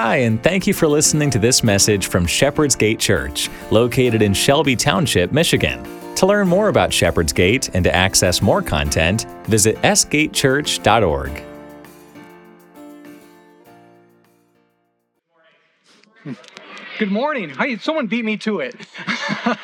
[0.00, 4.32] Hi, and thank you for listening to this message from Shepherd's Gate Church, located in
[4.32, 5.82] Shelby Township, Michigan.
[6.14, 11.42] To learn more about Shepherd's Gate and to access more content, visit sgatechurch.org.
[17.00, 17.50] Good morning.
[17.50, 18.76] Hey, someone beat me to it.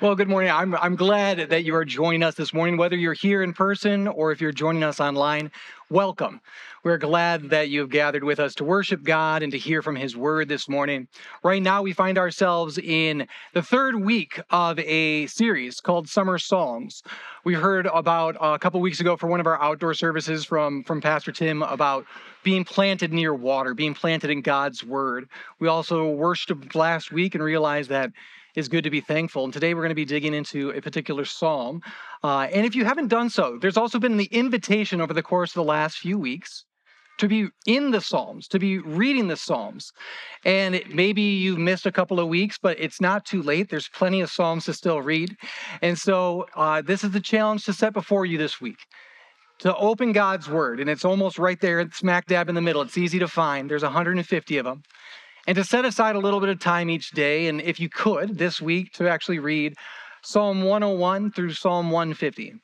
[0.00, 0.50] well, good morning.
[0.50, 4.08] I'm, I'm glad that you are joining us this morning, whether you're here in person
[4.08, 5.50] or if you're joining us online.
[5.90, 6.40] Welcome.
[6.88, 9.94] We're glad that you have gathered with us to worship God and to hear from
[9.94, 11.06] His Word this morning.
[11.44, 17.02] Right now, we find ourselves in the third week of a series called Summer Psalms.
[17.44, 20.82] We heard about uh, a couple weeks ago for one of our outdoor services from,
[20.82, 22.06] from Pastor Tim about
[22.42, 25.28] being planted near water, being planted in God's Word.
[25.60, 28.12] We also worshiped last week and realized that
[28.54, 29.44] it's good to be thankful.
[29.44, 31.82] And today we're going to be digging into a particular psalm.
[32.24, 35.50] Uh, and if you haven't done so, there's also been the invitation over the course
[35.50, 36.64] of the last few weeks
[37.18, 39.90] to be in the Psalms, to be reading the Psalms.
[40.44, 43.68] And maybe you've missed a couple of weeks, but it's not too late.
[43.70, 45.36] There's plenty of Psalms to still read.
[45.82, 48.78] And so uh, this is the challenge to set before you this week
[49.60, 50.80] to open God's Word.
[50.80, 52.82] And it's almost right there, smack dab in the middle.
[52.82, 53.70] It's easy to find.
[53.70, 54.82] There's 150 of them.
[55.46, 58.38] And to set aside a little bit of time each day, and if you could
[58.38, 59.74] this week, to actually read
[60.22, 62.54] Psalm 101 through Psalm 150.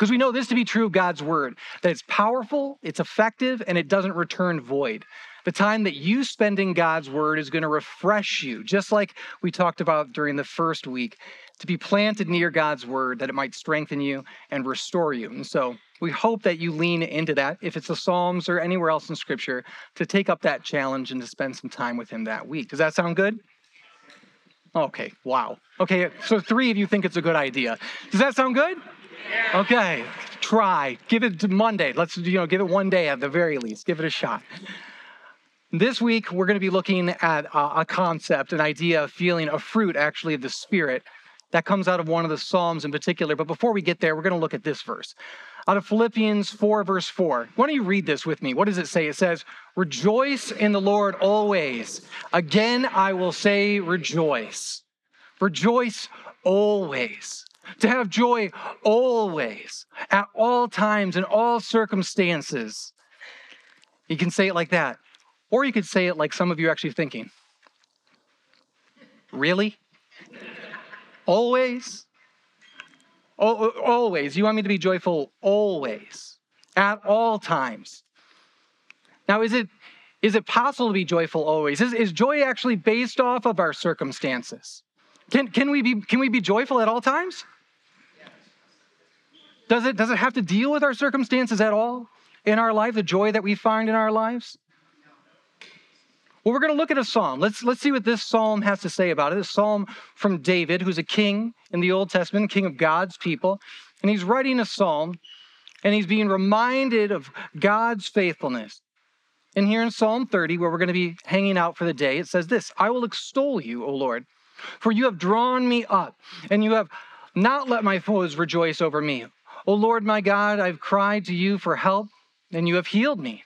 [0.00, 3.62] Because we know this to be true of God's word, that it's powerful, it's effective,
[3.66, 5.04] and it doesn't return void.
[5.44, 9.14] The time that you spend in God's word is going to refresh you, just like
[9.42, 11.18] we talked about during the first week,
[11.58, 15.28] to be planted near God's word, that it might strengthen you and restore you.
[15.28, 18.88] And so we hope that you lean into that, if it's the Psalms or anywhere
[18.88, 19.64] else in Scripture,
[19.96, 22.70] to take up that challenge and to spend some time with Him that week.
[22.70, 23.38] Does that sound good?
[24.74, 25.58] Okay, wow.
[25.78, 27.76] Okay, so three of you think it's a good idea.
[28.10, 28.78] Does that sound good?
[29.54, 30.04] Okay,
[30.40, 30.96] try.
[31.08, 31.92] Give it to Monday.
[31.92, 33.86] Let's you know, give it one day at the very least.
[33.86, 34.42] Give it a shot.
[35.72, 39.58] This week we're going to be looking at a concept, an idea, of feeling, a
[39.58, 41.02] fruit, actually, of the Spirit
[41.52, 43.36] that comes out of one of the Psalms in particular.
[43.36, 45.14] But before we get there, we're going to look at this verse
[45.68, 47.48] out of Philippians 4, verse 4.
[47.54, 48.54] Why don't you read this with me?
[48.54, 49.06] What does it say?
[49.06, 49.44] It says,
[49.76, 52.02] Rejoice in the Lord always.
[52.32, 54.82] Again, I will say, rejoice.
[55.40, 56.08] Rejoice
[56.44, 57.44] always
[57.80, 58.50] to have joy
[58.82, 62.92] always, at all times, in all circumstances.
[64.08, 64.98] You can say it like that.
[65.50, 67.30] Or you could say it like some of you are actually thinking.
[69.32, 69.76] Really?
[71.26, 72.06] Always?
[73.38, 74.36] always.
[74.36, 76.38] You want me to be joyful always,
[76.76, 78.04] at all times.
[79.28, 79.68] Now, is it
[80.22, 81.80] is it possible to be joyful always?
[81.80, 84.82] Is, is joy actually based off of our circumstances?
[85.30, 87.44] Can, can, we be, can we be joyful at all times?
[89.68, 92.08] Does it, does it have to deal with our circumstances at all
[92.44, 94.58] in our life, the joy that we find in our lives?
[96.42, 97.38] Well, we're going to look at a psalm.
[97.38, 99.38] Let's, let's see what this psalm has to say about it.
[99.38, 99.86] A psalm
[100.16, 103.60] from David, who's a king in the Old Testament, king of God's people.
[104.02, 105.16] And he's writing a psalm,
[105.84, 108.80] and he's being reminded of God's faithfulness.
[109.54, 112.18] And here in Psalm 30, where we're going to be hanging out for the day,
[112.18, 114.24] it says this I will extol you, O Lord,
[114.78, 116.18] for you have drawn me up,
[116.50, 116.88] and you have
[117.34, 119.26] not let my foes rejoice over me.
[119.66, 122.08] O Lord my God, I've cried to you for help,
[122.52, 123.44] and you have healed me.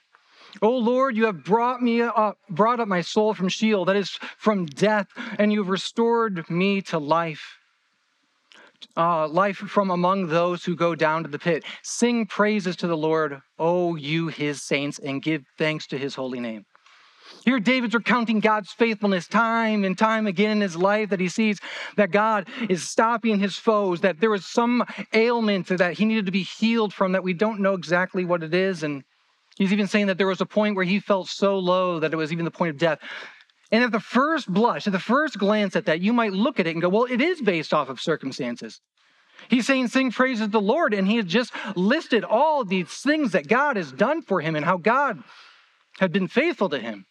[0.61, 4.17] O Lord, you have brought me up, brought up my soul from Sheol, that is
[4.37, 7.57] from death, and you've restored me to life.
[8.95, 11.63] Uh, life from among those who go down to the pit.
[11.81, 16.39] Sing praises to the Lord, O you his saints, and give thanks to his holy
[16.39, 16.65] name.
[17.45, 21.59] Here, David's recounting God's faithfulness time and time again in his life that he sees
[21.95, 24.83] that God is stopping his foes, that there was some
[25.13, 28.55] ailment that he needed to be healed from that we don't know exactly what it
[28.55, 28.81] is.
[28.81, 29.03] And
[29.57, 32.17] he's even saying that there was a point where he felt so low that it
[32.17, 32.97] was even the point of death.
[33.71, 36.65] And at the first blush, at the first glance at that, you might look at
[36.65, 38.81] it and go, well, it is based off of circumstances.
[39.49, 40.95] He's saying, sing praises to the Lord.
[40.95, 44.65] And he has just listed all these things that God has done for him and
[44.65, 45.21] how God
[45.99, 47.05] had been faithful to him.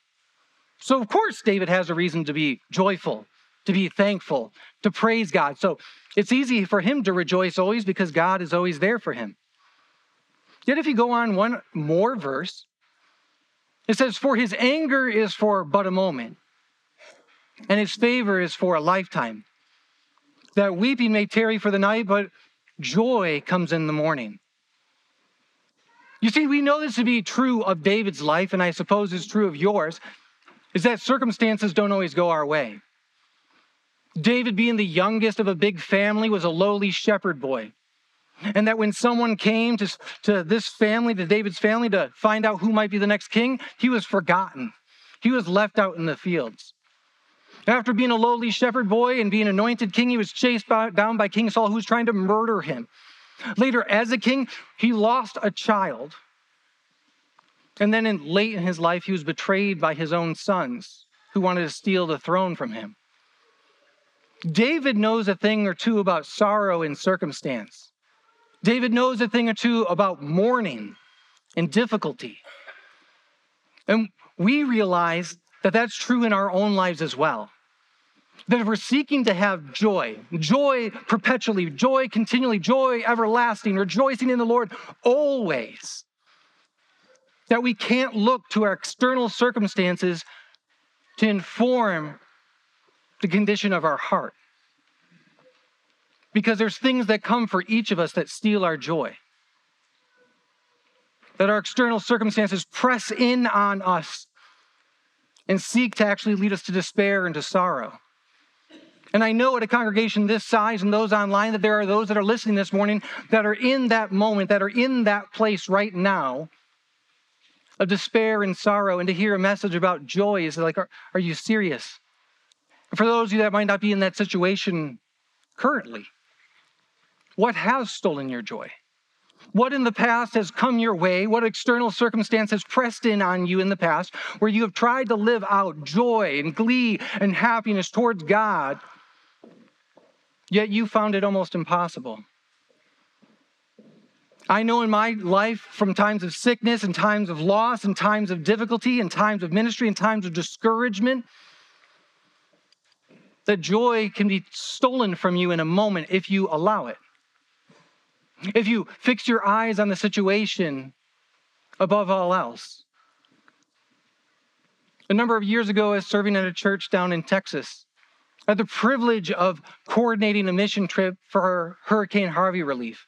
[0.84, 3.25] So, of course, David has a reason to be joyful,
[3.65, 4.53] to be thankful,
[4.83, 5.59] to praise God.
[5.59, 5.78] So,
[6.15, 9.34] it's easy for him to rejoice always because God is always there for him.
[10.66, 12.66] Yet, if you go on one more verse,
[13.89, 16.36] it says, For his anger is for but a moment,
[17.71, 19.47] and his favor is for a lifetime.
[20.54, 22.27] That weeping may tarry for the night, but
[22.78, 24.39] joy comes in the morning.
[26.21, 29.27] You see, we know this to be true of David's life, and I suppose it's
[29.27, 29.98] true of yours
[30.74, 32.80] is that circumstances don't always go our way.
[34.21, 37.72] David, being the youngest of a big family, was a lowly shepherd boy.
[38.42, 42.60] And that when someone came to, to this family, to David's family, to find out
[42.60, 44.72] who might be the next king, he was forgotten.
[45.21, 46.74] He was left out in the fields.
[47.66, 51.16] After being a lowly shepherd boy and being anointed king, he was chased by, down
[51.16, 52.88] by King Saul, who was trying to murder him.
[53.56, 56.15] Later, as a king, he lost a child.
[57.80, 61.41] And then, in, late in his life, he was betrayed by his own sons who
[61.41, 62.94] wanted to steal the throne from him.
[64.50, 67.91] David knows a thing or two about sorrow and circumstance.
[68.62, 70.94] David knows a thing or two about mourning
[71.56, 72.38] and difficulty.
[73.88, 77.50] And we realize that that's true in our own lives as well.
[78.48, 84.38] That if we're seeking to have joy, joy perpetually, joy continually, joy everlasting, rejoicing in
[84.38, 84.72] the Lord
[85.03, 86.03] always,
[87.48, 90.24] that we can't look to our external circumstances
[91.18, 92.18] to inform
[93.20, 94.32] the condition of our heart.
[96.32, 99.16] Because there's things that come for each of us that steal our joy.
[101.38, 104.26] That our external circumstances press in on us
[105.46, 107.98] and seek to actually lead us to despair and to sorrow.
[109.12, 112.08] And I know at a congregation this size and those online that there are those
[112.08, 113.00] that are listening this morning
[113.30, 116.48] that are in that moment, that are in that place right now
[117.78, 118.98] of despair and sorrow.
[118.98, 121.98] And to hear a message about joy is like, are, are you serious?
[122.94, 124.98] For those of you that might not be in that situation
[125.56, 126.04] currently,
[127.36, 128.71] what has stolen your joy?
[129.53, 131.26] What in the past has come your way?
[131.26, 135.09] What external circumstance has pressed in on you in the past where you have tried
[135.09, 138.80] to live out joy and glee and happiness towards God,
[140.50, 142.24] yet you found it almost impossible?
[144.48, 148.30] I know in my life from times of sickness and times of loss and times
[148.30, 151.24] of difficulty and times of ministry and times of discouragement
[153.46, 156.98] that joy can be stolen from you in a moment if you allow it.
[158.54, 160.92] If you fix your eyes on the situation
[161.80, 162.84] above all else.
[165.08, 167.86] A number of years ago, I was serving at a church down in Texas.
[168.46, 173.06] I had the privilege of coordinating a mission trip for Hurricane Harvey relief.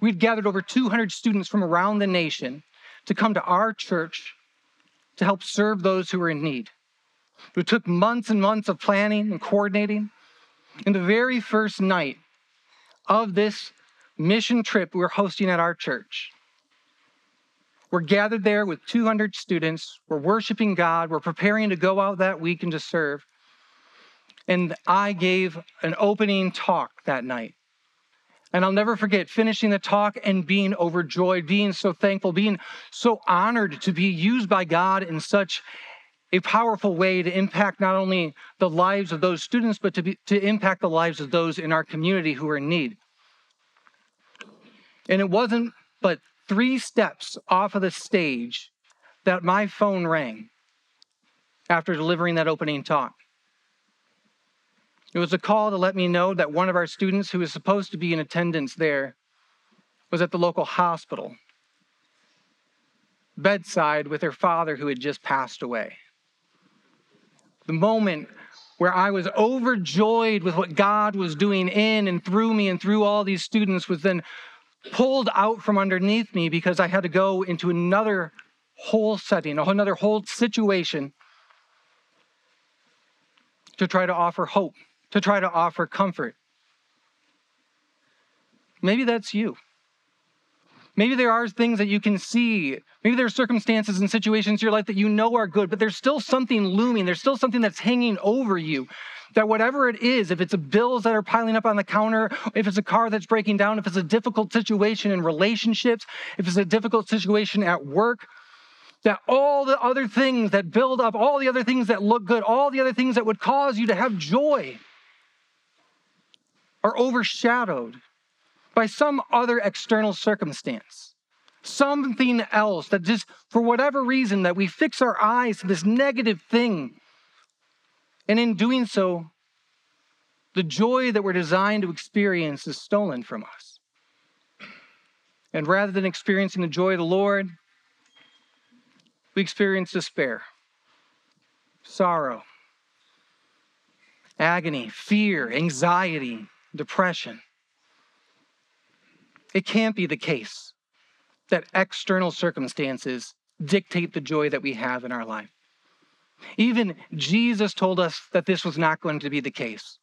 [0.00, 2.62] We'd gathered over 200 students from around the nation
[3.06, 4.34] to come to our church
[5.16, 6.70] to help serve those who were in need.
[7.56, 10.10] It took months and months of planning and coordinating.
[10.84, 12.18] And the very first night
[13.06, 13.72] of this
[14.18, 16.30] mission trip we were hosting at our church,
[17.90, 20.00] we're gathered there with 200 students.
[20.08, 21.10] We're worshiping God.
[21.10, 23.24] We're preparing to go out that week and to serve.
[24.48, 27.54] And I gave an opening talk that night.
[28.52, 32.58] And I'll never forget finishing the talk and being overjoyed, being so thankful, being
[32.90, 35.62] so honored to be used by God in such
[36.32, 40.18] a powerful way to impact not only the lives of those students, but to, be,
[40.26, 42.96] to impact the lives of those in our community who are in need.
[45.08, 48.70] And it wasn't but three steps off of the stage
[49.24, 50.50] that my phone rang
[51.68, 53.12] after delivering that opening talk.
[55.16, 57.50] It was a call to let me know that one of our students who was
[57.50, 59.16] supposed to be in attendance there
[60.10, 61.34] was at the local hospital,
[63.34, 65.96] bedside with her father who had just passed away.
[67.66, 68.28] The moment
[68.76, 73.02] where I was overjoyed with what God was doing in and through me and through
[73.02, 74.22] all these students was then
[74.92, 78.32] pulled out from underneath me because I had to go into another
[78.74, 81.14] whole setting, another whole situation
[83.78, 84.74] to try to offer hope
[85.16, 86.36] to try to offer comfort.
[88.82, 89.56] Maybe that's you.
[90.94, 92.78] Maybe there are things that you can see.
[93.02, 95.78] Maybe there are circumstances and situations in your life that you know are good, but
[95.78, 97.06] there's still something looming.
[97.06, 98.88] There's still something that's hanging over you.
[99.34, 102.66] That whatever it is, if it's bills that are piling up on the counter, if
[102.66, 106.04] it's a car that's breaking down, if it's a difficult situation in relationships,
[106.36, 108.26] if it's a difficult situation at work,
[109.04, 112.42] that all the other things that build up, all the other things that look good,
[112.42, 114.78] all the other things that would cause you to have joy,
[116.86, 117.96] are overshadowed
[118.72, 121.16] by some other external circumstance.
[121.62, 126.40] Something else that just, for whatever reason, that we fix our eyes to this negative
[126.48, 127.00] thing.
[128.28, 129.32] And in doing so,
[130.54, 133.80] the joy that we're designed to experience is stolen from us.
[135.52, 137.48] And rather than experiencing the joy of the Lord,
[139.34, 140.42] we experience despair,
[141.82, 142.44] sorrow,
[144.38, 147.40] agony, fear, anxiety, depression.
[149.54, 150.72] It can't be the case
[151.48, 155.50] that external circumstances dictate the joy that we have in our life.
[156.56, 159.98] Even Jesus told us that this was not going to be the case.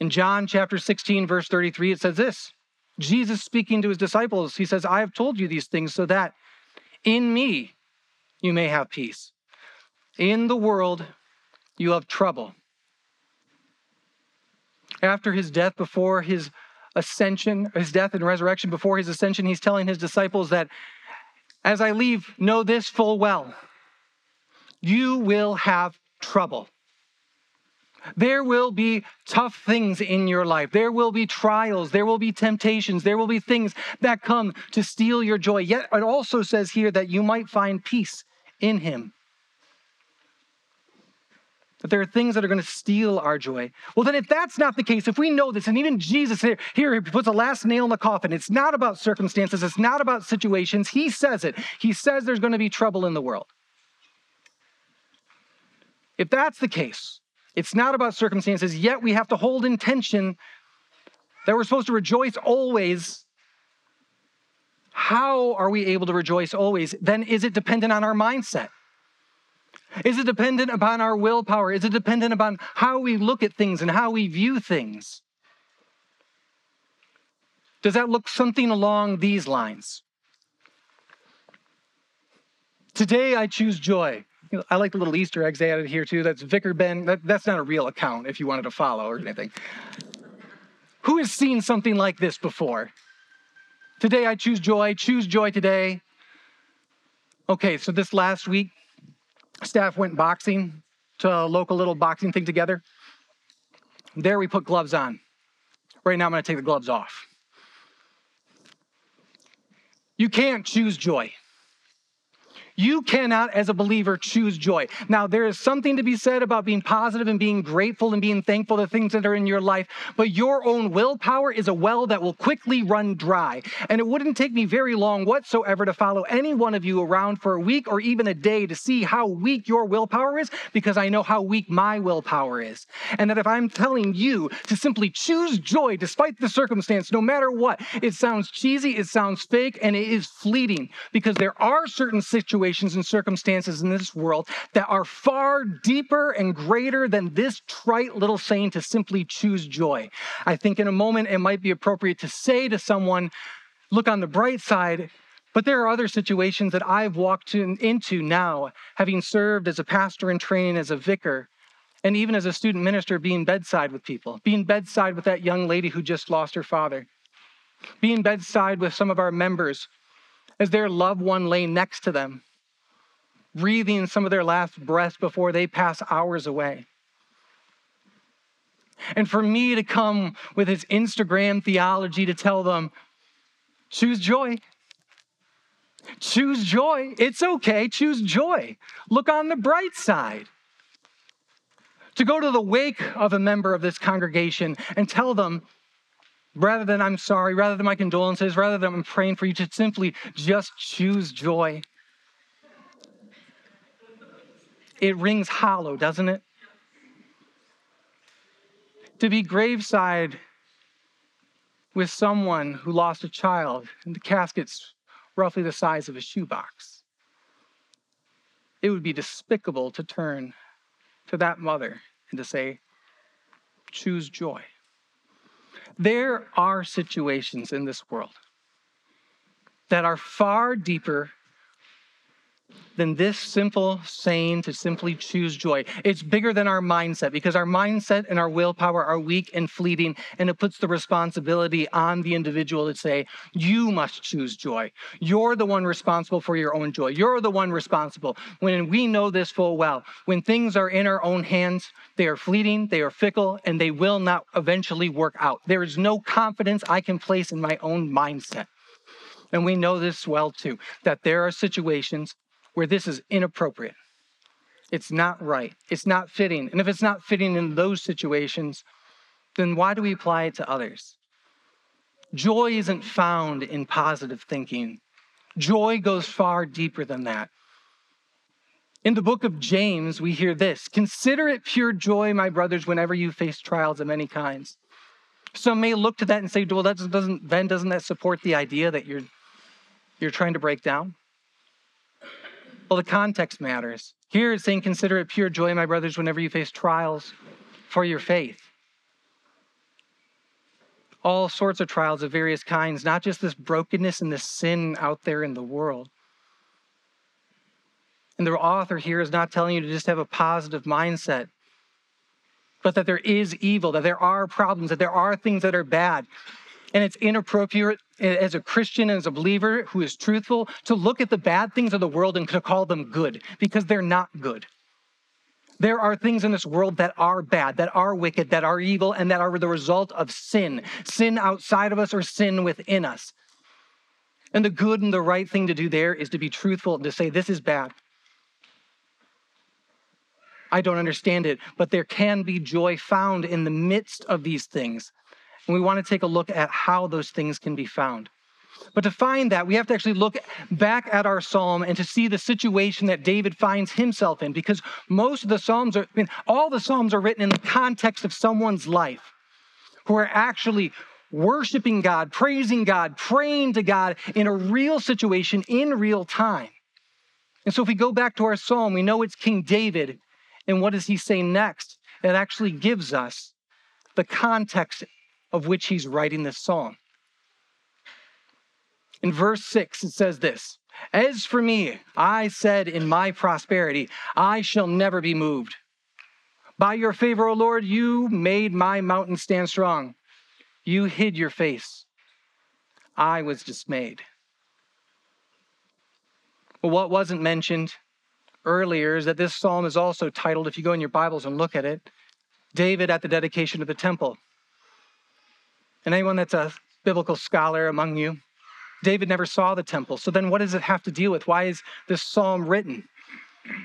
[0.00, 2.52] In John chapter 16, verse 33, it says this
[2.98, 6.32] Jesus speaking to his disciples, he says, I have told you these things so that
[7.04, 7.74] in me
[8.40, 9.32] you may have peace.
[10.18, 11.04] In the world
[11.78, 12.54] you have trouble.
[15.02, 16.50] After his death, before his
[16.94, 20.68] ascension, his death and resurrection, before his ascension, he's telling his disciples that
[21.64, 23.54] as I leave, know this full well
[24.82, 26.68] you will have trouble.
[28.16, 30.70] There will be tough things in your life.
[30.70, 31.90] There will be trials.
[31.90, 33.02] There will be temptations.
[33.02, 35.58] There will be things that come to steal your joy.
[35.58, 38.24] Yet it also says here that you might find peace
[38.58, 39.12] in Him.
[41.80, 43.70] That there are things that are going to steal our joy.
[43.96, 46.58] Well, then, if that's not the case, if we know this, and even Jesus here,
[46.74, 50.00] here he puts a last nail in the coffin, it's not about circumstances, it's not
[50.00, 50.88] about situations.
[50.88, 51.56] He says it.
[51.80, 53.46] He says there's going to be trouble in the world.
[56.18, 57.20] If that's the case,
[57.56, 60.36] it's not about circumstances, yet we have to hold in tension
[61.46, 63.24] that we're supposed to rejoice always.
[64.90, 66.94] How are we able to rejoice always?
[67.00, 68.68] Then is it dependent on our mindset?
[70.04, 71.72] Is it dependent upon our willpower?
[71.72, 75.22] Is it dependent upon how we look at things and how we view things?
[77.82, 80.02] Does that look something along these lines?
[82.94, 84.24] Today I choose joy.
[84.68, 86.22] I like the little Easter eggs added here too.
[86.22, 87.06] That's Vicar Ben.
[87.06, 89.50] That, that's not a real account if you wanted to follow or anything.
[91.02, 92.90] Who has seen something like this before?
[94.00, 94.94] Today I choose joy.
[94.94, 96.00] Choose joy today.
[97.48, 98.70] Okay, so this last week,
[99.62, 100.82] staff went boxing
[101.18, 102.82] to a local little boxing thing together.
[104.16, 105.20] There we put gloves on.
[106.04, 107.26] Right now I'm going to take the gloves off.
[110.16, 111.32] You can't choose joy.
[112.80, 114.86] You cannot, as a believer, choose joy.
[115.06, 118.40] Now, there is something to be said about being positive and being grateful and being
[118.40, 122.06] thankful to things that are in your life, but your own willpower is a well
[122.06, 123.60] that will quickly run dry.
[123.90, 127.42] And it wouldn't take me very long whatsoever to follow any one of you around
[127.42, 130.96] for a week or even a day to see how weak your willpower is, because
[130.96, 132.86] I know how weak my willpower is.
[133.18, 137.50] And that if I'm telling you to simply choose joy despite the circumstance, no matter
[137.50, 142.22] what, it sounds cheesy, it sounds fake, and it is fleeting, because there are certain
[142.22, 147.60] situations situations and circumstances in this world that are far deeper and greater than this
[147.66, 150.08] trite little saying to simply choose joy.
[150.46, 153.30] I think in a moment it might be appropriate to say to someone,
[153.90, 155.10] look on the bright side.
[155.52, 159.84] But there are other situations that I've walked in, into now, having served as a
[159.84, 161.48] pastor in training, as a vicar,
[162.04, 165.66] and even as a student minister, being bedside with people, being bedside with that young
[165.66, 167.04] lady who just lost her father,
[168.00, 169.88] being bedside with some of our members
[170.60, 172.42] as their loved one lay next to them,
[173.54, 176.86] breathing some of their last breaths before they pass hours away.
[179.16, 182.92] And for me to come with his Instagram theology to tell them,
[183.88, 184.56] choose joy.
[186.18, 187.14] Choose joy.
[187.18, 187.88] It's okay.
[187.88, 188.76] Choose joy.
[189.08, 190.46] Look on the bright side.
[192.16, 195.62] To go to the wake of a member of this congregation and tell them,
[196.54, 199.68] rather than I'm sorry, rather than my condolences, rather than I'm praying for you, to
[199.70, 201.82] simply just choose joy.
[205.00, 206.42] It rings hollow, doesn't it?
[209.18, 210.38] To be graveside
[211.94, 214.94] with someone who lost a child and the casket's
[215.36, 217.02] roughly the size of a shoebox.
[218.82, 220.54] It would be despicable to turn
[221.26, 222.80] to that mother and to say,
[223.90, 224.62] choose joy.
[225.98, 228.34] There are situations in this world
[229.88, 231.30] that are far deeper
[232.96, 235.84] than this simple saying to simply choose joy.
[236.04, 240.16] It's bigger than our mindset because our mindset and our willpower are weak and fleeting,
[240.38, 244.92] and it puts the responsibility on the individual to say, You must choose joy.
[245.20, 247.08] You're the one responsible for your own joy.
[247.08, 248.36] You're the one responsible.
[248.58, 252.36] When we know this full well, when things are in our own hands, they are
[252.36, 255.60] fleeting, they are fickle, and they will not eventually work out.
[255.66, 258.66] There is no confidence I can place in my own mindset.
[259.52, 262.34] And we know this well too, that there are situations
[262.74, 263.94] where this is inappropriate.
[264.92, 265.72] It's not right.
[265.90, 266.68] It's not fitting.
[266.70, 268.82] And if it's not fitting in those situations,
[269.56, 271.16] then why do we apply it to others?
[272.34, 274.98] Joy isn't found in positive thinking.
[275.58, 277.48] Joy goes far deeper than that.
[279.02, 283.14] In the book of James, we hear this Consider it pure joy, my brothers, whenever
[283.14, 284.76] you face trials of many kinds.
[285.54, 288.54] Some may look to that and say, well, that doesn't, then doesn't that support the
[288.54, 289.22] idea that you're,
[290.20, 291.14] you're trying to break down?
[292.90, 294.14] Well, the context matters.
[294.28, 297.32] Here it's saying, Consider it pure joy, my brothers, whenever you face trials
[297.88, 298.60] for your faith.
[301.22, 305.22] all sorts of trials of various kinds, not just this brokenness and this sin out
[305.24, 306.08] there in the world.
[308.38, 311.48] And the author here is not telling you to just have a positive mindset,
[312.82, 315.84] but that there is evil, that there are problems, that there are things that are
[315.84, 316.26] bad.
[316.92, 321.20] And it's inappropriate as a Christian, and as a believer who is truthful, to look
[321.20, 324.28] at the bad things of the world and to call them good because they're not
[324.40, 324.66] good.
[325.78, 329.12] There are things in this world that are bad, that are wicked, that are evil,
[329.12, 333.32] and that are the result of sin sin outside of us or sin within us.
[334.52, 337.04] And the good and the right thing to do there is to be truthful and
[337.04, 337.92] to say, This is bad.
[340.70, 344.66] I don't understand it, but there can be joy found in the midst of these
[344.66, 345.12] things.
[345.66, 348.28] And we want to take a look at how those things can be found.
[348.94, 350.38] But to find that, we have to actually look
[350.70, 354.80] back at our psalm and to see the situation that David finds himself in, because
[355.08, 358.24] most of the psalms are, I mean, all the psalms are written in the context
[358.24, 359.34] of someone's life
[360.06, 360.92] who are actually
[361.30, 366.70] worshiping God, praising God, praying to God in a real situation in real time.
[367.66, 370.18] And so if we go back to our psalm, we know it's King David.
[370.66, 371.98] And what does he say next?
[372.24, 373.52] It actually gives us
[374.16, 375.04] the context
[375.52, 376.96] of which he's writing this psalm.
[379.22, 380.78] In verse 6, it says this
[381.12, 385.74] As for me, I said in my prosperity, I shall never be moved.
[386.78, 390.14] By your favor, O Lord, you made my mountain stand strong.
[390.84, 392.06] You hid your face.
[393.16, 394.22] I was dismayed.
[396.82, 397.92] Well, what wasn't mentioned
[398.64, 401.58] earlier is that this psalm is also titled, if you go in your Bibles and
[401.58, 402.00] look at it,
[402.74, 404.38] David at the dedication of the temple.
[406.04, 406.72] And anyone that's a
[407.04, 408.38] biblical scholar among you
[409.02, 410.16] David never saw the temple.
[410.16, 411.46] So then what does it have to deal with?
[411.46, 413.04] Why is this psalm written?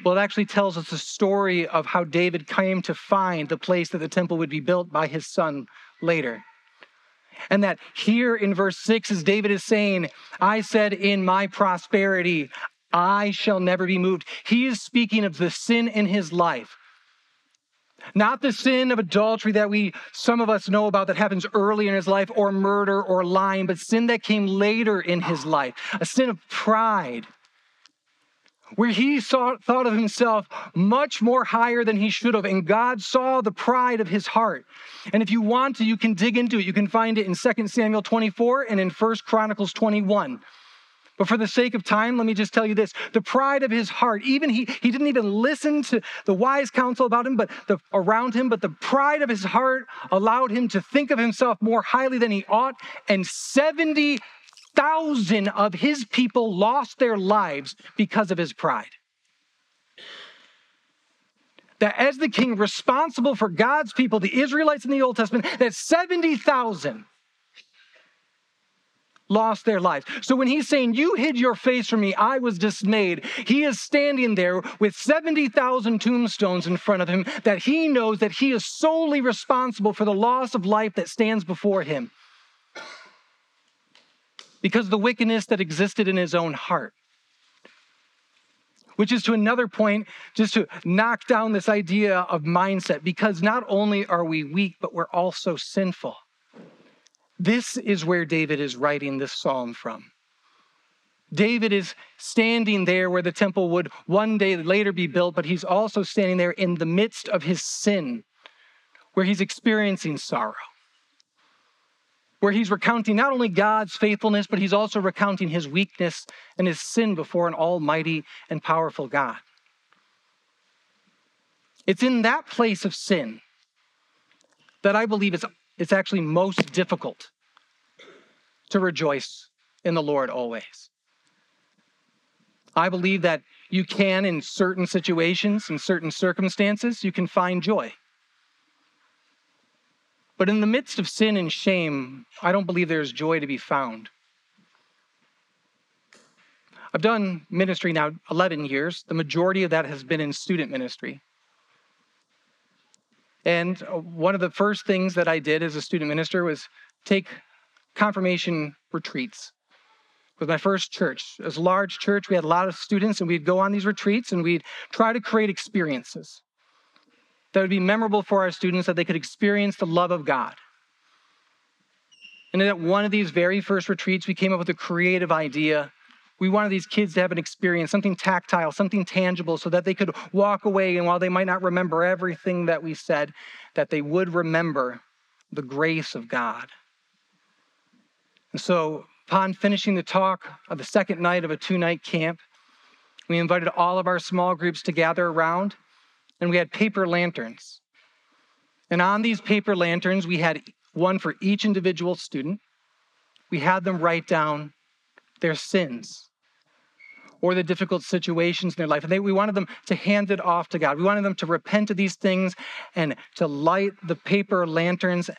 [0.03, 3.89] Well, it actually tells us the story of how David came to find the place
[3.89, 5.67] that the temple would be built by his son
[6.01, 6.43] later.
[7.50, 12.50] And that here in verse 6, as David is saying, I said in my prosperity,
[12.93, 14.25] I shall never be moved.
[14.45, 16.77] He is speaking of the sin in his life
[18.14, 21.88] not the sin of adultery that we, some of us know about that happens early
[21.88, 25.74] in his life, or murder or lying, but sin that came later in his life,
[26.00, 27.26] a sin of pride,
[28.76, 33.02] where he saw, thought of himself much more higher than he should have, and God
[33.02, 34.65] saw the pride of his heart.
[35.13, 36.65] And if you want to, you can dig into it.
[36.65, 40.41] You can find it in 2 Samuel 24 and in 1 Chronicles 21.
[41.17, 43.71] But for the sake of time, let me just tell you this the pride of
[43.71, 47.49] his heart, even he, he didn't even listen to the wise counsel about him, but
[47.67, 51.62] the, around him, but the pride of his heart allowed him to think of himself
[51.62, 52.75] more highly than he ought.
[53.08, 58.91] And 70,000 of his people lost their lives because of his pride.
[61.80, 65.73] That as the king responsible for God's people, the Israelites in the Old Testament, that
[65.73, 67.06] 70,000
[69.30, 70.06] lost their lives.
[70.22, 73.80] So when he's saying, You hid your face from me, I was dismayed, he is
[73.80, 78.66] standing there with 70,000 tombstones in front of him that he knows that he is
[78.66, 82.12] solely responsible for the loss of life that stands before him
[84.62, 86.94] because of the wickedness that existed in his own heart.
[88.96, 93.64] Which is to another point, just to knock down this idea of mindset, because not
[93.68, 96.16] only are we weak, but we're also sinful.
[97.38, 100.06] This is where David is writing this psalm from.
[101.34, 105.63] David is standing there where the temple would one day later be built, but he's
[105.63, 108.24] also standing there in the midst of his sin,
[109.13, 110.54] where he's experiencing sorrow,
[112.39, 116.26] where he's recounting not only God's faithfulness, but he's also recounting his weakness
[116.58, 119.38] and his sin before an almighty and powerful God.
[121.86, 123.41] It's in that place of sin
[124.84, 125.45] that I believe it's
[125.78, 127.30] it's actually most difficult
[128.70, 129.50] to rejoice
[129.84, 130.90] in the Lord always.
[132.76, 137.94] I believe that you can, in certain situations, in certain circumstances, you can find joy.
[140.38, 143.58] But in the midst of sin and shame, I don't believe there's joy to be
[143.58, 144.10] found.
[146.94, 149.04] I've done ministry now 11 years.
[149.08, 151.22] The majority of that has been in student ministry.
[153.45, 156.67] And uh, one of the first things that I did as a student minister was
[157.05, 157.27] take
[157.95, 159.51] confirmation retreats
[160.39, 161.23] with my first church.
[161.39, 162.27] It was a large church.
[162.27, 165.13] We had a lot of students, and we'd go on these retreats and we'd try
[165.13, 166.41] to create experiences
[167.53, 170.55] that would be memorable for our students, that they could experience the love of God.
[172.51, 175.91] And at one of these very first retreats, we came up with a creative idea
[176.39, 179.93] we wanted these kids to have an experience, something tactile, something tangible, so that they
[179.93, 180.98] could walk away.
[180.98, 183.32] And while they might not remember everything that we said,
[183.76, 185.00] that they would remember
[185.52, 186.67] the grace of God.
[188.52, 192.39] And so, upon finishing the talk of the second night of a two night camp,
[193.30, 195.76] we invited all of our small groups to gather around,
[196.41, 197.82] and we had paper lanterns.
[198.89, 200.62] And on these paper lanterns, we had
[200.93, 202.60] one for each individual student.
[203.50, 204.74] We had them write down
[205.41, 206.30] their sins
[207.41, 209.04] or the difficult situations in their life.
[209.04, 210.98] And they, we wanted them to hand it off to God.
[210.98, 212.56] We wanted them to repent of these things
[212.95, 215.30] and to light the paper lanterns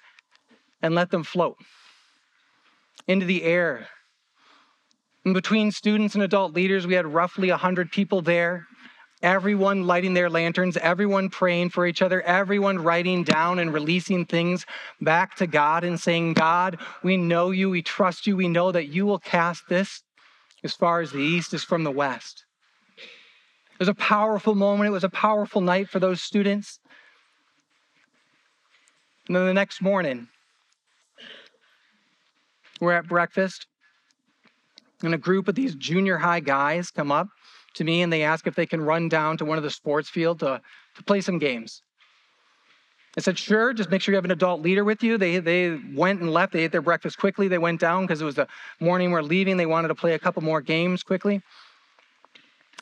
[0.82, 1.56] and let them float
[3.08, 3.88] into the air.
[5.24, 8.66] And between students and adult leaders, we had roughly 100 people there.
[9.22, 14.66] Everyone lighting their lanterns, everyone praying for each other, everyone writing down and releasing things
[15.00, 18.88] back to God and saying, God, we know you, we trust you, we know that
[18.88, 20.02] you will cast this
[20.62, 22.44] as far as the east is from the west.
[22.98, 24.88] It was a powerful moment.
[24.88, 26.78] It was a powerful night for those students.
[29.26, 30.28] And then the next morning,
[32.80, 33.66] we're at breakfast,
[35.02, 37.28] and a group of these junior high guys come up
[37.76, 40.08] to me and they ask if they can run down to one of the sports
[40.08, 40.58] field to, uh,
[40.96, 41.82] to play some games.
[43.16, 45.16] I said, sure, just make sure you have an adult leader with you.
[45.16, 46.52] They, they went and left.
[46.52, 47.48] They ate their breakfast quickly.
[47.48, 48.46] They went down because it was the
[48.78, 49.56] morning we're leaving.
[49.56, 51.40] They wanted to play a couple more games quickly.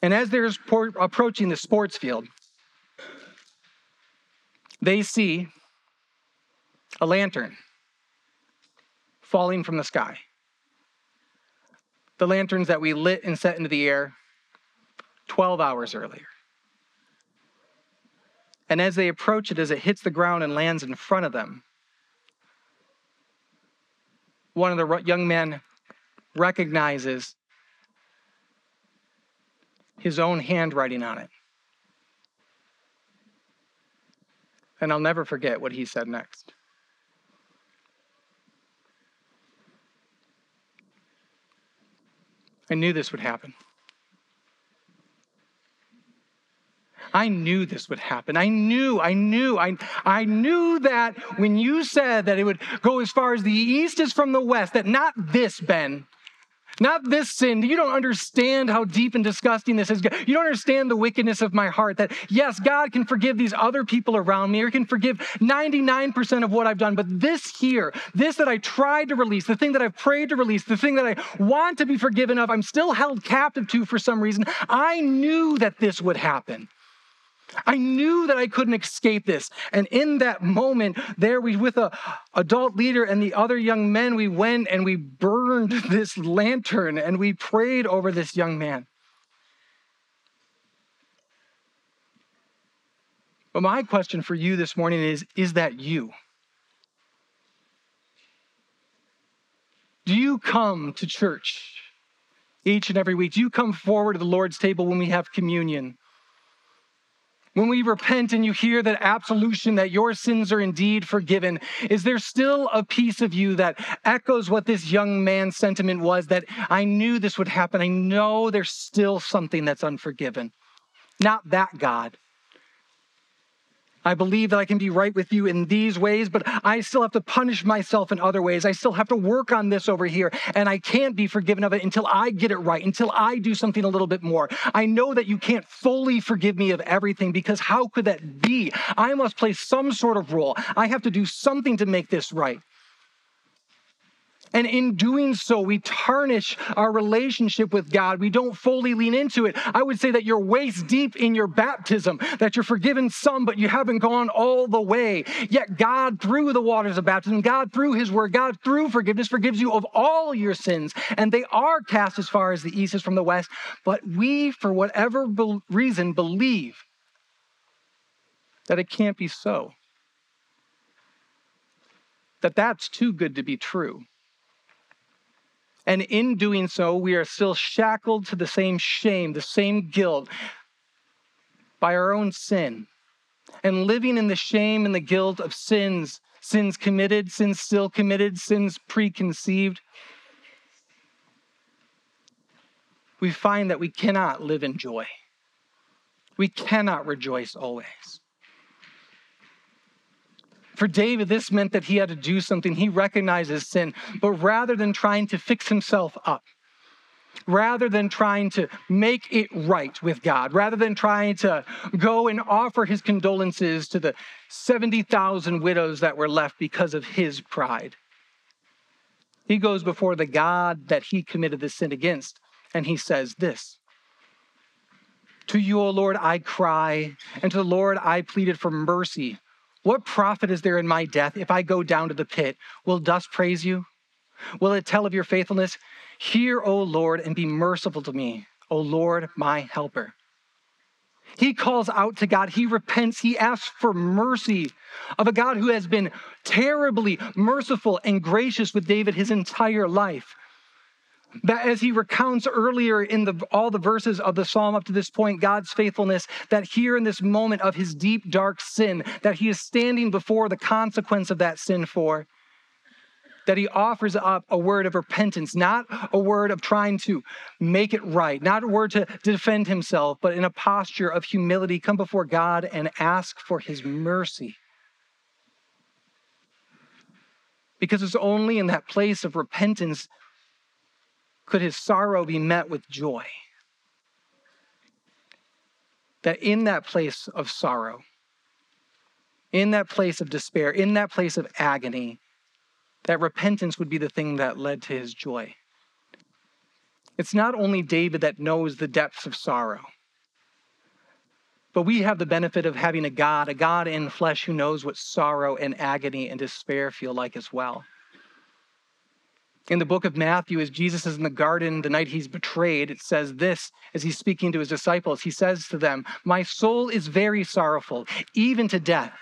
[0.02, 0.50] And as they're
[0.98, 2.26] approaching the sports field,
[4.82, 5.48] they see
[7.00, 7.56] a lantern
[9.22, 10.18] falling from the sky.
[12.18, 14.14] The lanterns that we lit and set into the air
[15.34, 16.28] 12 hours earlier.
[18.68, 21.32] And as they approach it, as it hits the ground and lands in front of
[21.32, 21.64] them,
[24.52, 25.60] one of the young men
[26.36, 27.34] recognizes
[29.98, 31.30] his own handwriting on it.
[34.80, 36.54] And I'll never forget what he said next.
[42.70, 43.52] I knew this would happen.
[47.14, 48.36] I knew this would happen.
[48.36, 52.98] I knew, I knew, I, I knew that when you said that it would go
[52.98, 56.06] as far as the east is from the west, that not this, Ben,
[56.80, 57.62] not this sin.
[57.62, 60.02] You don't understand how deep and disgusting this is.
[60.02, 61.98] You don't understand the wickedness of my heart.
[61.98, 66.50] That, yes, God can forgive these other people around me or can forgive 99% of
[66.50, 66.96] what I've done.
[66.96, 70.36] But this here, this that I tried to release, the thing that I've prayed to
[70.36, 73.84] release, the thing that I want to be forgiven of, I'm still held captive to
[73.84, 74.44] for some reason.
[74.68, 76.68] I knew that this would happen.
[77.66, 79.50] I knew that I couldn't escape this.
[79.72, 81.96] And in that moment, there we with a
[82.34, 87.18] adult leader and the other young men, we went and we burned this lantern and
[87.18, 88.86] we prayed over this young man.
[93.52, 96.10] But my question for you this morning is is that you?
[100.04, 101.80] Do you come to church
[102.64, 103.32] each and every week?
[103.32, 105.96] Do you come forward to the Lord's table when we have communion?
[107.54, 112.02] When we repent and you hear that absolution, that your sins are indeed forgiven, is
[112.02, 116.44] there still a piece of you that echoes what this young man's sentiment was that
[116.68, 117.80] I knew this would happen?
[117.80, 120.50] I know there's still something that's unforgiven.
[121.20, 122.18] Not that God,
[124.04, 127.02] I believe that I can be right with you in these ways, but I still
[127.02, 128.64] have to punish myself in other ways.
[128.64, 131.72] I still have to work on this over here, and I can't be forgiven of
[131.72, 134.48] it until I get it right, until I do something a little bit more.
[134.74, 138.72] I know that you can't fully forgive me of everything because how could that be?
[138.96, 140.56] I must play some sort of role.
[140.76, 142.60] I have to do something to make this right.
[144.54, 148.20] And in doing so, we tarnish our relationship with God.
[148.20, 149.56] We don't fully lean into it.
[149.74, 153.58] I would say that you're waist deep in your baptism, that you're forgiven some, but
[153.58, 155.24] you haven't gone all the way.
[155.50, 159.60] Yet God, through the waters of baptism, God, through his word, God, through forgiveness, forgives
[159.60, 160.94] you of all your sins.
[161.18, 163.50] And they are cast as far as the east is from the west.
[163.84, 166.76] But we, for whatever be- reason, believe
[168.68, 169.72] that it can't be so.
[172.40, 174.04] That that's too good to be true.
[175.86, 180.28] And in doing so, we are still shackled to the same shame, the same guilt
[181.78, 182.86] by our own sin.
[183.62, 188.38] And living in the shame and the guilt of sins, sins committed, sins still committed,
[188.38, 189.80] sins preconceived,
[193.20, 195.06] we find that we cannot live in joy.
[196.36, 198.20] We cannot rejoice always.
[200.76, 202.74] For David, this meant that he had to do something.
[202.74, 206.42] He recognizes sin, but rather than trying to fix himself up,
[207.46, 211.64] rather than trying to make it right with God, rather than trying to
[211.96, 214.14] go and offer his condolences to the
[214.48, 217.96] 70,000 widows that were left because of his pride,
[219.46, 222.40] He goes before the God that he committed the sin against,
[222.72, 223.78] and he says this
[225.48, 229.38] To you, O Lord, I cry, and to the Lord I pleaded for mercy.
[229.84, 232.56] What profit is there in my death if I go down to the pit?
[232.86, 233.84] Will dust praise you?
[234.60, 235.78] Will it tell of your faithfulness?
[236.18, 240.14] Hear, O Lord, and be merciful to me, O Lord, my helper.
[241.36, 242.50] He calls out to God.
[242.50, 243.20] He repents.
[243.20, 244.70] He asks for mercy
[245.18, 246.10] of a God who has been
[246.44, 250.34] terribly merciful and gracious with David his entire life.
[251.42, 254.92] That as he recounts earlier in the, all the verses of the psalm up to
[254.92, 259.36] this point, God's faithfulness, that here in this moment of his deep, dark sin, that
[259.36, 262.26] he is standing before the consequence of that sin for,
[263.46, 267.22] that he offers up a word of repentance, not a word of trying to
[267.60, 271.78] make it right, not a word to defend himself, but in a posture of humility,
[271.78, 274.56] come before God and ask for his mercy.
[277.80, 280.08] Because it's only in that place of repentance
[281.46, 283.24] could his sorrow be met with joy.
[286.22, 288.00] That in that place of sorrow,
[289.52, 292.18] in that place of despair, in that place of agony,
[293.04, 295.54] that repentance would be the thing that led to his joy.
[297.18, 299.82] It's not only David that knows the depths of sorrow,
[301.72, 304.84] but we have the benefit of having a God, a God in flesh who knows
[304.84, 307.84] what sorrow and agony and despair feel like as well.
[309.70, 312.90] In the book of Matthew, as Jesus is in the garden the night he's betrayed,
[312.90, 315.22] it says this as he's speaking to his disciples.
[315.22, 319.14] He says to them, My soul is very sorrowful, even to death.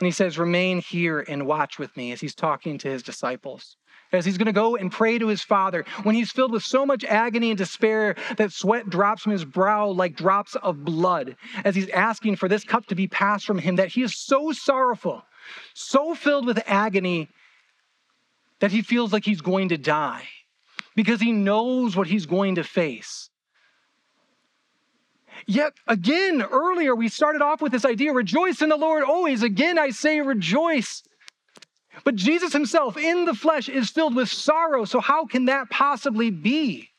[0.00, 3.76] And he says, Remain here and watch with me as he's talking to his disciples.
[4.10, 6.86] As he's going to go and pray to his father, when he's filled with so
[6.86, 11.76] much agony and despair that sweat drops from his brow like drops of blood, as
[11.76, 15.24] he's asking for this cup to be passed from him, that he is so sorrowful,
[15.74, 17.28] so filled with agony,
[18.60, 20.26] that he feels like he's going to die
[20.94, 23.30] because he knows what he's going to face.
[25.46, 29.42] Yet again, earlier we started off with this idea rejoice in the Lord always.
[29.42, 31.02] Again, I say rejoice.
[32.04, 34.84] But Jesus himself in the flesh is filled with sorrow.
[34.84, 36.90] So, how can that possibly be?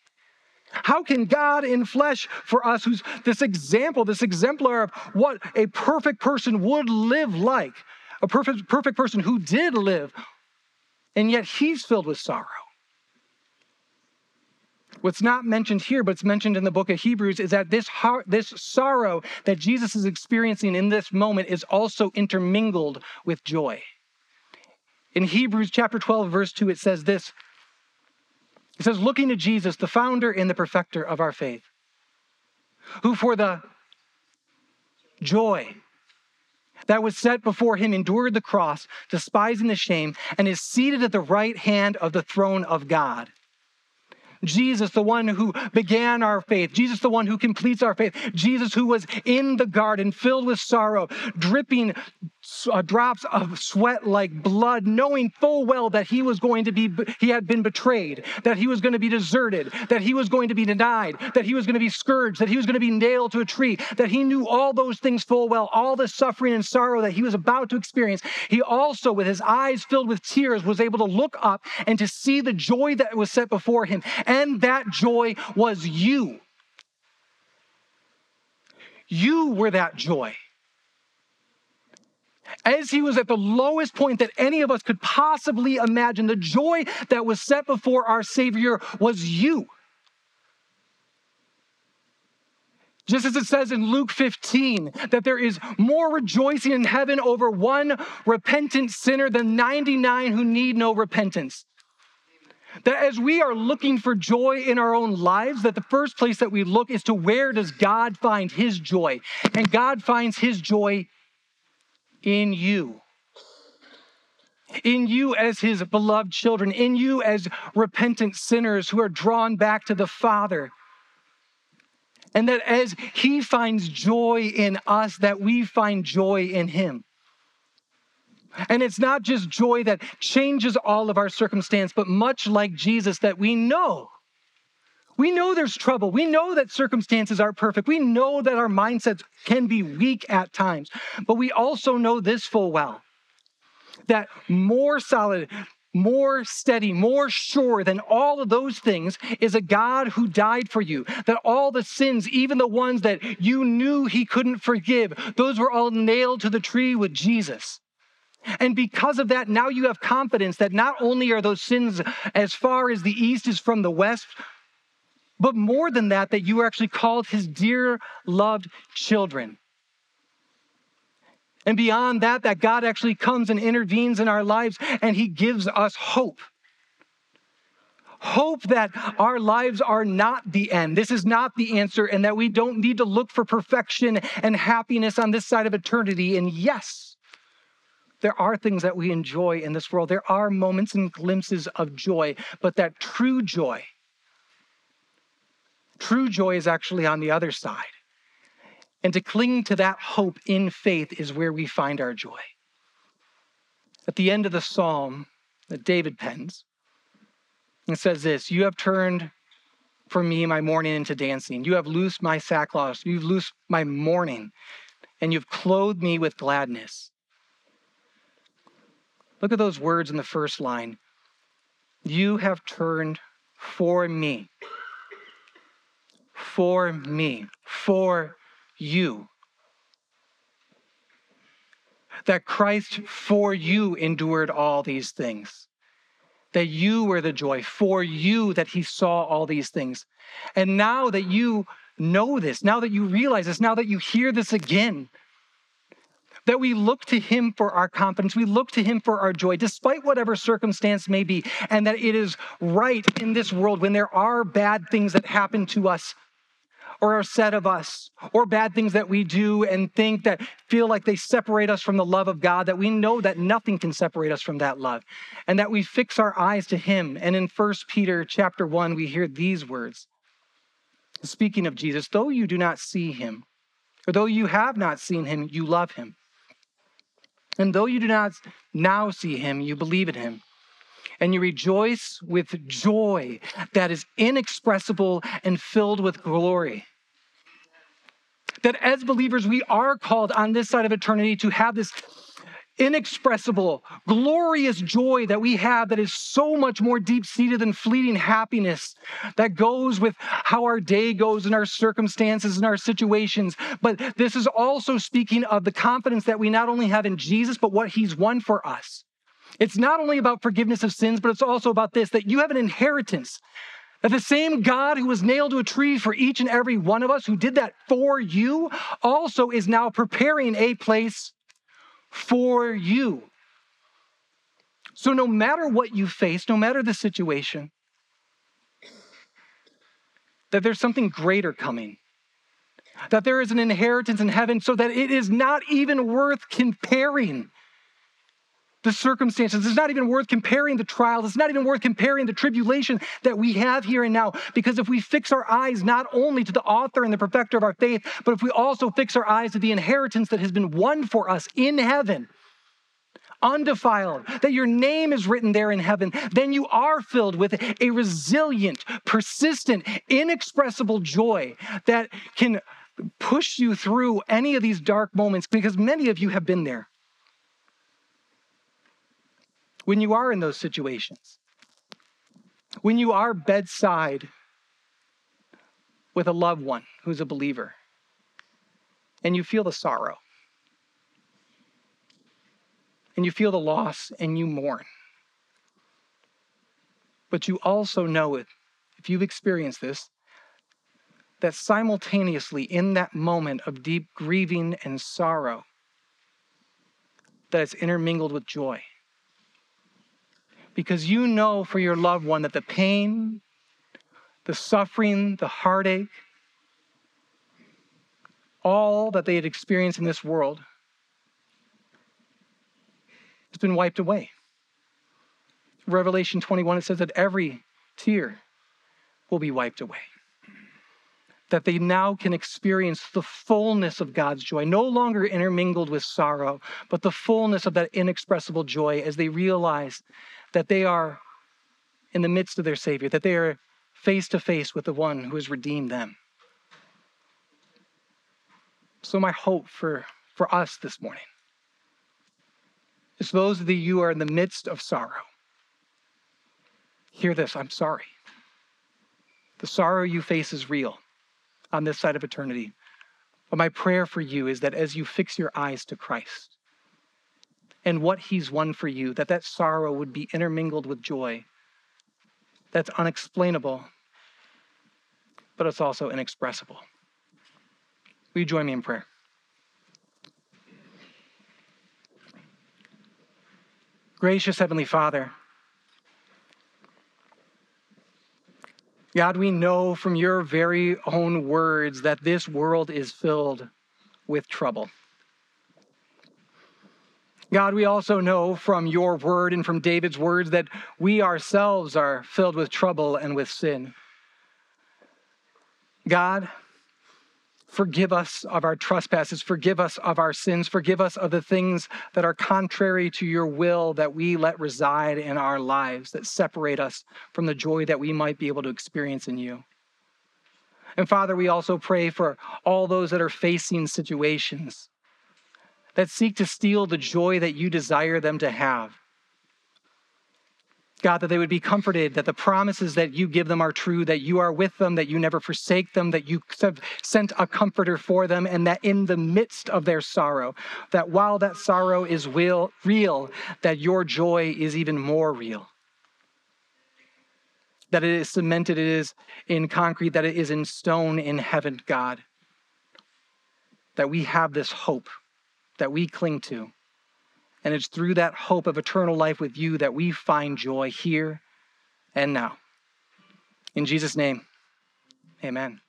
[0.71, 5.65] How can God in flesh for us, who's this example, this exemplar of what a
[5.67, 7.73] perfect person would live like,
[8.21, 10.13] a perfect, perfect person who did live,
[11.19, 12.45] and yet he's filled with sorrow?
[15.01, 17.89] What's not mentioned here, but it's mentioned in the book of Hebrews, is that this,
[17.89, 23.83] heart, this sorrow that Jesus is experiencing in this moment is also intermingled with joy.
[25.11, 27.33] In Hebrews chapter 12, verse 2, it says this
[28.79, 31.63] It says, Looking to Jesus, the founder and the perfecter of our faith,
[33.03, 33.61] who for the
[35.21, 35.75] joy
[36.87, 41.11] that was set before him endured the cross, despising the shame, and is seated at
[41.11, 43.29] the right hand of the throne of God.
[44.43, 48.73] Jesus, the one who began our faith, Jesus, the one who completes our faith, Jesus,
[48.73, 51.93] who was in the garden filled with sorrow, dripping
[52.71, 56.91] uh, drops of sweat like blood, knowing full well that he was going to be,
[57.19, 60.49] he had been betrayed, that he was going to be deserted, that he was going
[60.49, 62.79] to be denied, that he was going to be scourged, that he was going to
[62.79, 66.07] be nailed to a tree, that he knew all those things full well, all the
[66.07, 68.21] suffering and sorrow that he was about to experience.
[68.49, 72.07] He also, with his eyes filled with tears, was able to look up and to
[72.07, 76.39] see the joy that was set before him and that joy was you.
[79.07, 80.35] You were that joy.
[82.65, 86.35] As he was at the lowest point that any of us could possibly imagine, the
[86.35, 89.67] joy that was set before our Savior was you.
[93.09, 97.49] Just as it says in Luke 15 that there is more rejoicing in heaven over
[97.49, 101.65] one repentant sinner than 99 who need no repentance.
[102.83, 106.37] That as we are looking for joy in our own lives, that the first place
[106.37, 109.21] that we look is to where does God find his joy?
[109.55, 111.07] And God finds his joy
[112.23, 113.01] in you.
[114.83, 119.85] In you as his beloved children, in you as repentant sinners who are drawn back
[119.85, 120.69] to the Father.
[122.35, 127.03] And that as he finds joy in us, that we find joy in him.
[128.67, 133.19] And it's not just joy that changes all of our circumstance, but much like Jesus,
[133.19, 134.09] that we know.
[135.19, 136.11] We know there's trouble.
[136.11, 137.89] We know that circumstances aren't perfect.
[137.89, 140.89] We know that our mindsets can be weak at times.
[141.27, 143.01] But we also know this full well
[144.07, 145.49] that more solid,
[145.93, 150.81] more steady, more sure than all of those things is a God who died for
[150.81, 151.03] you.
[151.25, 155.69] That all the sins, even the ones that you knew he couldn't forgive, those were
[155.69, 157.81] all nailed to the tree with Jesus.
[158.61, 162.01] And because of that, now you have confidence that not only are those sins
[162.33, 164.27] as far as the east is from the west,
[165.39, 169.57] but more than that, that you are actually called his dear, loved children.
[171.65, 175.67] And beyond that, that God actually comes and intervenes in our lives and he gives
[175.67, 176.39] us hope.
[178.21, 180.97] Hope that our lives are not the end.
[180.97, 184.57] This is not the answer, and that we don't need to look for perfection and
[184.57, 186.35] happiness on this side of eternity.
[186.35, 187.15] And yes,
[188.19, 190.09] there are things that we enjoy in this world.
[190.09, 193.85] There are moments and glimpses of joy, but that true joy,
[195.99, 197.83] true joy is actually on the other side.
[199.03, 202.39] And to cling to that hope in faith is where we find our joy.
[204.07, 205.27] At the end of the psalm
[205.69, 206.65] that David pens,
[207.87, 209.31] it says this You have turned
[210.09, 211.63] for me my mourning into dancing.
[211.63, 213.01] You have loosed my sackcloth.
[213.05, 214.51] You've loosed my mourning,
[215.21, 217.11] and you've clothed me with gladness.
[219.41, 220.97] Look at those words in the first line.
[222.03, 223.19] You have turned
[223.57, 224.49] for me.
[226.39, 227.47] For me.
[227.65, 228.35] For
[228.77, 229.27] you.
[232.25, 235.67] That Christ for you endured all these things.
[236.53, 240.05] That you were the joy, for you that he saw all these things.
[240.55, 241.65] And now that you
[241.97, 245.09] know this, now that you realize this, now that you hear this again,
[246.45, 249.55] that we look to Him for our confidence, we look to Him for our joy,
[249.55, 254.13] despite whatever circumstance may be, and that it is right in this world when there
[254.15, 256.15] are bad things that happen to us
[257.01, 260.87] or are said of us, or bad things that we do and think that feel
[260.87, 263.93] like they separate us from the love of God, that we know that nothing can
[263.93, 265.03] separate us from that love,
[265.47, 267.17] and that we fix our eyes to Him.
[267.21, 270.07] And in 1 Peter chapter 1, we hear these words.
[271.23, 273.43] Speaking of Jesus, though you do not see him,
[274.07, 276.15] or though you have not seen him, you love him.
[277.57, 278.33] And though you do not
[278.73, 280.41] now see him, you believe in him.
[281.19, 283.39] And you rejoice with joy
[283.73, 286.85] that is inexpressible and filled with glory
[288.63, 291.91] that as believers, we are called on this side of eternity to have this
[292.77, 298.15] inexpressible, glorious joy that we have that is so much more deep seated than fleeting
[298.15, 298.95] happiness
[299.35, 303.57] that goes with how our day goes and our circumstances and our situations.
[303.81, 307.57] But this is also speaking of the confidence that we not only have in Jesus,
[307.57, 309.03] but what he's won for us.
[309.59, 312.51] It's not only about forgiveness of sins, but it's also about this that you have
[312.51, 313.39] an inheritance
[314.01, 317.03] that the same God who was nailed to a tree for each and every one
[317.03, 318.69] of us, who did that for you,
[319.01, 321.33] also is now preparing a place
[322.09, 323.23] for you.
[324.93, 327.71] So, no matter what you face, no matter the situation,
[330.51, 331.97] that there's something greater coming,
[333.09, 337.49] that there is an inheritance in heaven, so that it is not even worth comparing
[338.83, 339.65] the circumstances.
[339.65, 341.25] It's not even worth comparing the trials.
[341.25, 344.33] It's not even worth comparing the tribulation that we have here and now.
[344.53, 347.63] Because if we fix our eyes not only to the author and the perfecter of
[347.63, 350.71] our faith, but if we also fix our eyes to the inheritance that has been
[350.71, 352.27] won for us in heaven,
[353.41, 357.89] undefiled, that your name is written there in heaven, then you are filled with a
[357.89, 362.59] resilient, persistent, inexpressible joy that can
[363.19, 366.89] push you through any of these dark moments because many of you have been there
[369.89, 371.39] when you are in those situations,
[372.83, 374.29] when you are bedside
[376.13, 377.73] with a loved one who's a believer,
[379.23, 380.17] and you feel the sorrow,
[383.17, 384.85] and you feel the loss, and you mourn.
[387.31, 388.45] But you also know it,
[388.99, 390.07] if you've experienced this,
[391.39, 395.63] that simultaneously in that moment of deep grieving and sorrow,
[397.49, 398.83] that it's intermingled with joy
[400.73, 403.41] because you know for your loved one that the pain,
[404.45, 406.07] the suffering, the heartache,
[408.63, 410.59] all that they had experienced in this world
[413.51, 414.29] has been wiped away.
[415.87, 417.63] Revelation 21, it says that every
[417.97, 418.39] tear
[419.29, 419.97] will be wiped away.
[421.49, 426.61] That they now can experience the fullness of God's joy, no longer intermingled with sorrow,
[426.89, 430.03] but the fullness of that inexpressible joy as they realize
[430.53, 431.19] that they are
[432.13, 433.57] in the midst of their Savior, that they are
[433.93, 436.15] face to face with the one who has redeemed them.
[439.03, 441.23] So, my hope for, for us this morning
[443.19, 445.23] is those of you who are in the midst of sorrow.
[447.11, 448.05] Hear this I'm sorry.
[449.59, 450.97] The sorrow you face is real
[451.71, 452.73] on this side of eternity.
[453.49, 456.55] But my prayer for you is that as you fix your eyes to Christ,
[457.85, 461.43] and what he's won for you, that that sorrow would be intermingled with joy.
[462.71, 463.83] That's unexplainable,
[465.57, 466.77] but it's also inexpressible.
[468.33, 469.05] Will you join me in prayer?
[474.19, 475.31] Gracious Heavenly Father,
[479.15, 483.67] God, we know from your very own words that this world is filled
[484.27, 484.89] with trouble.
[487.51, 490.67] God, we also know from your word and from David's words that
[490.99, 493.93] we ourselves are filled with trouble and with sin.
[496.07, 496.47] God,
[497.67, 501.89] forgive us of our trespasses, forgive us of our sins, forgive us of the things
[502.13, 506.79] that are contrary to your will that we let reside in our lives, that separate
[506.79, 509.63] us from the joy that we might be able to experience in you.
[510.97, 514.89] And Father, we also pray for all those that are facing situations
[515.95, 518.93] that seek to steal the joy that you desire them to have.
[521.01, 524.03] God, that they would be comforted, that the promises that you give them are true,
[524.05, 527.47] that you are with them, that you never forsake them, that you have sent a
[527.47, 530.53] comforter for them, and that in the midst of their sorrow,
[530.91, 533.31] that while that sorrow is real, real
[533.61, 535.67] that your joy is even more real.
[537.91, 539.13] That it is cemented, it is
[539.47, 542.19] in concrete, that it is in stone in heaven, God.
[543.95, 545.09] That we have this hope
[545.79, 546.71] that we cling to.
[547.63, 551.41] And it's through that hope of eternal life with you that we find joy here
[552.15, 552.57] and now.
[553.75, 554.45] In Jesus' name,
[555.43, 555.81] amen.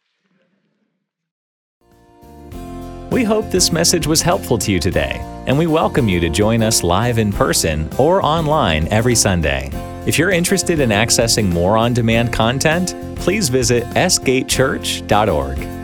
[3.11, 6.63] We hope this message was helpful to you today, and we welcome you to join
[6.63, 9.71] us live in person or online every Sunday.
[10.07, 15.80] If you're interested in accessing more on demand content, please visit sgatechurch.org.